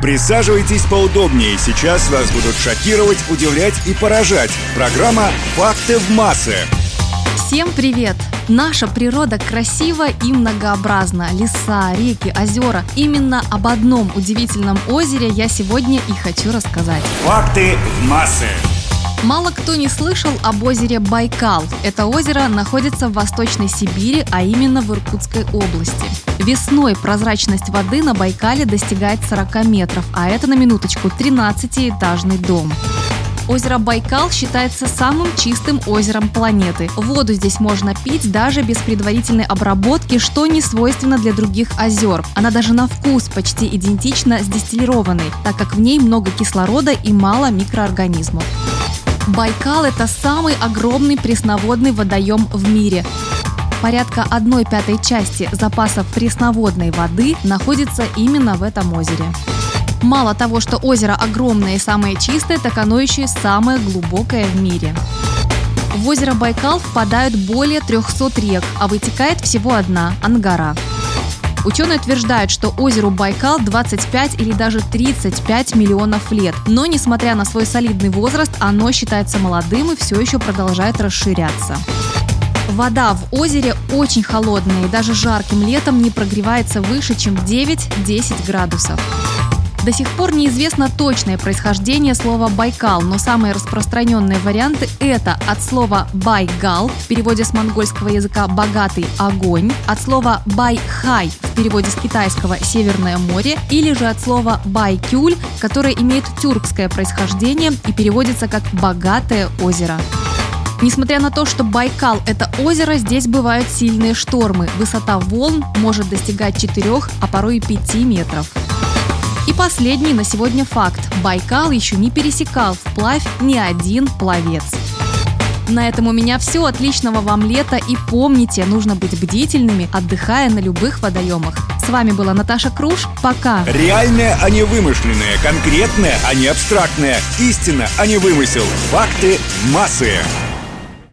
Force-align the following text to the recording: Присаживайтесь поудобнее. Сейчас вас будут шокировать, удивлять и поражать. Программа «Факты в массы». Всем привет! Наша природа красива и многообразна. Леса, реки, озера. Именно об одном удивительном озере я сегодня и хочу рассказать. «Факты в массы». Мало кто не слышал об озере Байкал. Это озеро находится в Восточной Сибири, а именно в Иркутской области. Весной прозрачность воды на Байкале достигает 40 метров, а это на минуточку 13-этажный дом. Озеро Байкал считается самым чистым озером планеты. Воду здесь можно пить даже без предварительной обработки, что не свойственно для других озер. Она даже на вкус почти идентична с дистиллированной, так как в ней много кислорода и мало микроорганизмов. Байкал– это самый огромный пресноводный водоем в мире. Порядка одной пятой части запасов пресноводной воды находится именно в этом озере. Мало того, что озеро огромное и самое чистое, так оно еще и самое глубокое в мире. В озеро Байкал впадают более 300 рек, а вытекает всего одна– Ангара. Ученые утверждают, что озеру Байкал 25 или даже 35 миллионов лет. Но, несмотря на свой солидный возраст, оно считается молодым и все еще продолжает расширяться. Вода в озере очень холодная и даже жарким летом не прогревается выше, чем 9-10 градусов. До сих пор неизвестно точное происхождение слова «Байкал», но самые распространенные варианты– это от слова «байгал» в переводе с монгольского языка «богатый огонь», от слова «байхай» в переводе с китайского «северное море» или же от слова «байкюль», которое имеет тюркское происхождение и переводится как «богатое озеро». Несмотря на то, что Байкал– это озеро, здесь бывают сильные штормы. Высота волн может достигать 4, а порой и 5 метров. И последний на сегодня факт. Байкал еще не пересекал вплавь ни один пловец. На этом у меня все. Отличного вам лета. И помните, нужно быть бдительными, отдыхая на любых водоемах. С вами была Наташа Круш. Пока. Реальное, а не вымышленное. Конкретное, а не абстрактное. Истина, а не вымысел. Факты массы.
Присаживайтесь 0.00 0.82
поудобнее. 0.82 1.58
Сейчас 1.58 2.08
вас 2.10 2.30
будут 2.30 2.54
шокировать, 2.54 3.18
удивлять 3.30 3.74
и 3.86 3.94
поражать. 3.94 4.50
Программа 4.76 5.30
«Факты 5.56 5.98
в 5.98 6.10
массы». 6.10 6.54
Всем 7.36 7.70
привет! 7.72 8.14
Наша 8.46 8.86
природа 8.86 9.38
красива 9.38 10.08
и 10.08 10.32
многообразна. 10.32 11.28
Леса, 11.32 11.94
реки, 11.94 12.32
озера. 12.40 12.84
Именно 12.94 13.42
об 13.50 13.66
одном 13.66 14.12
удивительном 14.14 14.78
озере 14.88 15.28
я 15.28 15.48
сегодня 15.48 16.00
и 16.08 16.12
хочу 16.12 16.52
рассказать. 16.52 17.02
«Факты 17.24 17.76
в 18.00 18.04
массы». 18.06 18.46
Мало 19.24 19.50
кто 19.50 19.74
не 19.74 19.88
слышал 19.88 20.30
об 20.44 20.62
озере 20.62 21.00
Байкал. 21.00 21.64
Это 21.82 22.06
озеро 22.06 22.46
находится 22.48 23.08
в 23.08 23.14
Восточной 23.14 23.68
Сибири, 23.68 24.24
а 24.30 24.42
именно 24.42 24.80
в 24.80 24.92
Иркутской 24.92 25.44
области. 25.52 26.06
Весной 26.38 26.94
прозрачность 26.94 27.68
воды 27.68 28.02
на 28.02 28.14
Байкале 28.14 28.64
достигает 28.64 29.18
40 29.28 29.64
метров, 29.64 30.04
а 30.14 30.28
это 30.28 30.46
на 30.46 30.54
минуточку 30.54 31.08
13-этажный 31.08 32.38
дом. 32.38 32.72
Озеро 33.48 33.78
Байкал 33.78 34.30
считается 34.30 34.86
самым 34.86 35.28
чистым 35.36 35.80
озером 35.86 36.28
планеты. 36.28 36.88
Воду 36.96 37.32
здесь 37.32 37.60
можно 37.60 37.94
пить 37.94 38.30
даже 38.30 38.62
без 38.62 38.76
предварительной 38.76 39.44
обработки, 39.44 40.18
что 40.18 40.46
не 40.46 40.60
свойственно 40.60 41.18
для 41.18 41.32
других 41.32 41.70
озер. 41.78 42.24
Она 42.34 42.50
даже 42.50 42.74
на 42.74 42.86
вкус 42.86 43.28
почти 43.28 43.66
идентична 43.66 44.38
с 44.40 44.46
дистиллированной, 44.46 45.32
так 45.44 45.56
как 45.56 45.74
в 45.74 45.80
ней 45.80 45.98
много 45.98 46.30
кислорода 46.30 46.92
и 46.92 47.12
мало 47.12 47.50
микроорганизмов. 47.50 48.44
Байкал– 49.28 49.84
это 49.86 50.06
самый 50.06 50.54
огромный 50.60 51.16
пресноводный 51.16 51.92
водоем 51.92 52.46
в 52.50 52.68
мире. 52.68 53.04
Порядка 53.82 54.24
одной 54.28 54.64
пятой 54.64 54.98
части 54.98 55.48
запасов 55.52 56.06
пресноводной 56.08 56.90
воды 56.90 57.36
находится 57.44 58.04
именно 58.16 58.54
в 58.54 58.62
этом 58.62 58.92
озере. 58.94 59.26
Мало 60.02 60.34
того, 60.34 60.60
что 60.60 60.78
озеро 60.78 61.14
огромное 61.14 61.76
и 61.76 61.78
самое 61.78 62.16
чистое, 62.16 62.58
так 62.58 62.78
оно 62.78 62.98
еще 63.00 63.22
и 63.22 63.26
самое 63.26 63.78
глубокое 63.78 64.46
в 64.46 64.56
мире. 64.60 64.94
В 65.96 66.08
озеро 66.08 66.34
Байкал 66.34 66.78
впадают 66.78 67.34
более 67.34 67.80
300 67.80 68.40
рек, 68.40 68.64
а 68.80 68.88
вытекает 68.88 69.40
всего 69.40 69.74
одна– 69.74 70.14
Ангара. 70.22 70.74
Ученые 71.64 71.98
утверждают, 71.98 72.50
что 72.50 72.74
озеру 72.78 73.10
Байкал 73.10 73.58
25 73.58 74.40
или 74.40 74.52
даже 74.52 74.80
35 74.80 75.74
миллионов 75.74 76.30
лет. 76.32 76.54
Но, 76.66 76.86
несмотря 76.86 77.34
на 77.34 77.44
свой 77.44 77.66
солидный 77.66 78.10
возраст, 78.10 78.52
оно 78.60 78.92
считается 78.92 79.38
молодым 79.38 79.92
и 79.92 79.96
все 79.96 80.20
еще 80.20 80.38
продолжает 80.38 81.00
расширяться. 81.00 81.76
Вода 82.70 83.14
в 83.14 83.34
озере 83.34 83.74
очень 83.92 84.22
холодная 84.22 84.84
и 84.84 84.88
даже 84.88 85.14
жарким 85.14 85.66
летом 85.66 86.02
не 86.02 86.10
прогревается 86.10 86.80
выше, 86.80 87.14
чем 87.14 87.34
9-10 87.34 88.46
градусов. 88.46 89.00
До 89.84 89.92
сих 89.92 90.08
пор 90.10 90.34
неизвестно 90.34 90.90
точное 90.90 91.38
происхождение 91.38 92.14
слова 92.14 92.48
«Байкал», 92.48 93.00
но 93.00 93.16
самые 93.16 93.54
распространенные 93.54 94.38
варианты– 94.40 94.88
это 95.00 95.38
от 95.46 95.62
слова 95.62 96.08
«байгал» 96.12 96.88
в 96.88 97.06
переводе 97.06 97.44
с 97.44 97.54
монгольского 97.54 98.08
языка 98.08 98.48
«богатый 98.48 99.06
огонь», 99.18 99.72
от 99.86 100.00
слова 100.00 100.42
«байхай» 100.46 101.30
в 101.30 101.54
переводе 101.54 101.90
с 101.90 101.94
китайского 101.94 102.58
«северное 102.58 103.18
море» 103.18 103.58
или 103.70 103.92
же 103.94 104.06
от 104.06 104.20
слова 104.20 104.60
«байкюль», 104.64 105.36
которое 105.58 105.94
имеет 105.94 106.24
тюркское 106.42 106.88
происхождение 106.88 107.72
и 107.86 107.92
переводится 107.92 108.46
как 108.48 108.62
«богатое 108.72 109.48
озеро». 109.62 109.98
Несмотря 110.80 111.18
на 111.18 111.30
то, 111.30 111.44
что 111.44 111.64
Байкал– 111.64 112.20
это 112.26 112.50
озеро, 112.62 112.94
здесь 112.94 113.26
бывают 113.26 113.68
сильные 113.68 114.14
штормы. 114.14 114.68
Высота 114.78 115.18
волн 115.18 115.64
может 115.78 116.08
достигать 116.08 116.60
4, 116.60 116.88
а 117.20 117.26
порой 117.26 117.56
и 117.56 117.60
5 117.60 117.94
метров. 117.96 118.52
И 119.48 119.52
последний 119.54 120.12
на 120.12 120.24
сегодня 120.24 120.66
факт. 120.66 121.00
Байкал 121.22 121.70
еще 121.70 121.96
не 121.96 122.10
пересекал 122.10 122.74
вплавь 122.74 123.26
ни 123.40 123.56
один 123.56 124.06
пловец. 124.06 124.62
На 125.70 125.88
этом 125.88 126.06
у 126.06 126.12
меня 126.12 126.38
все. 126.38 126.66
Отличного 126.66 127.22
вам 127.22 127.48
лета. 127.48 127.76
И 127.76 127.96
помните, 128.10 128.66
нужно 128.66 128.94
быть 128.94 129.18
бдительными, 129.18 129.88
отдыхая 129.90 130.50
на 130.50 130.58
любых 130.58 131.00
водоемах. 131.00 131.56
С 131.82 131.88
вами 131.88 132.10
была 132.10 132.34
Наташа 132.34 132.68
Круш. 132.68 133.08
Пока. 133.22 133.64
Реальное, 133.64 134.36
а 134.42 134.50
не 134.50 134.64
вымышленное. 134.64 135.38
Конкретное, 135.42 136.18
а 136.28 136.34
не 136.34 136.48
абстрактное. 136.48 137.16
Истина, 137.38 137.88
а 137.96 138.06
не 138.06 138.18
вымысел. 138.18 138.64
Факты 138.90 139.38
массы. 139.72 140.12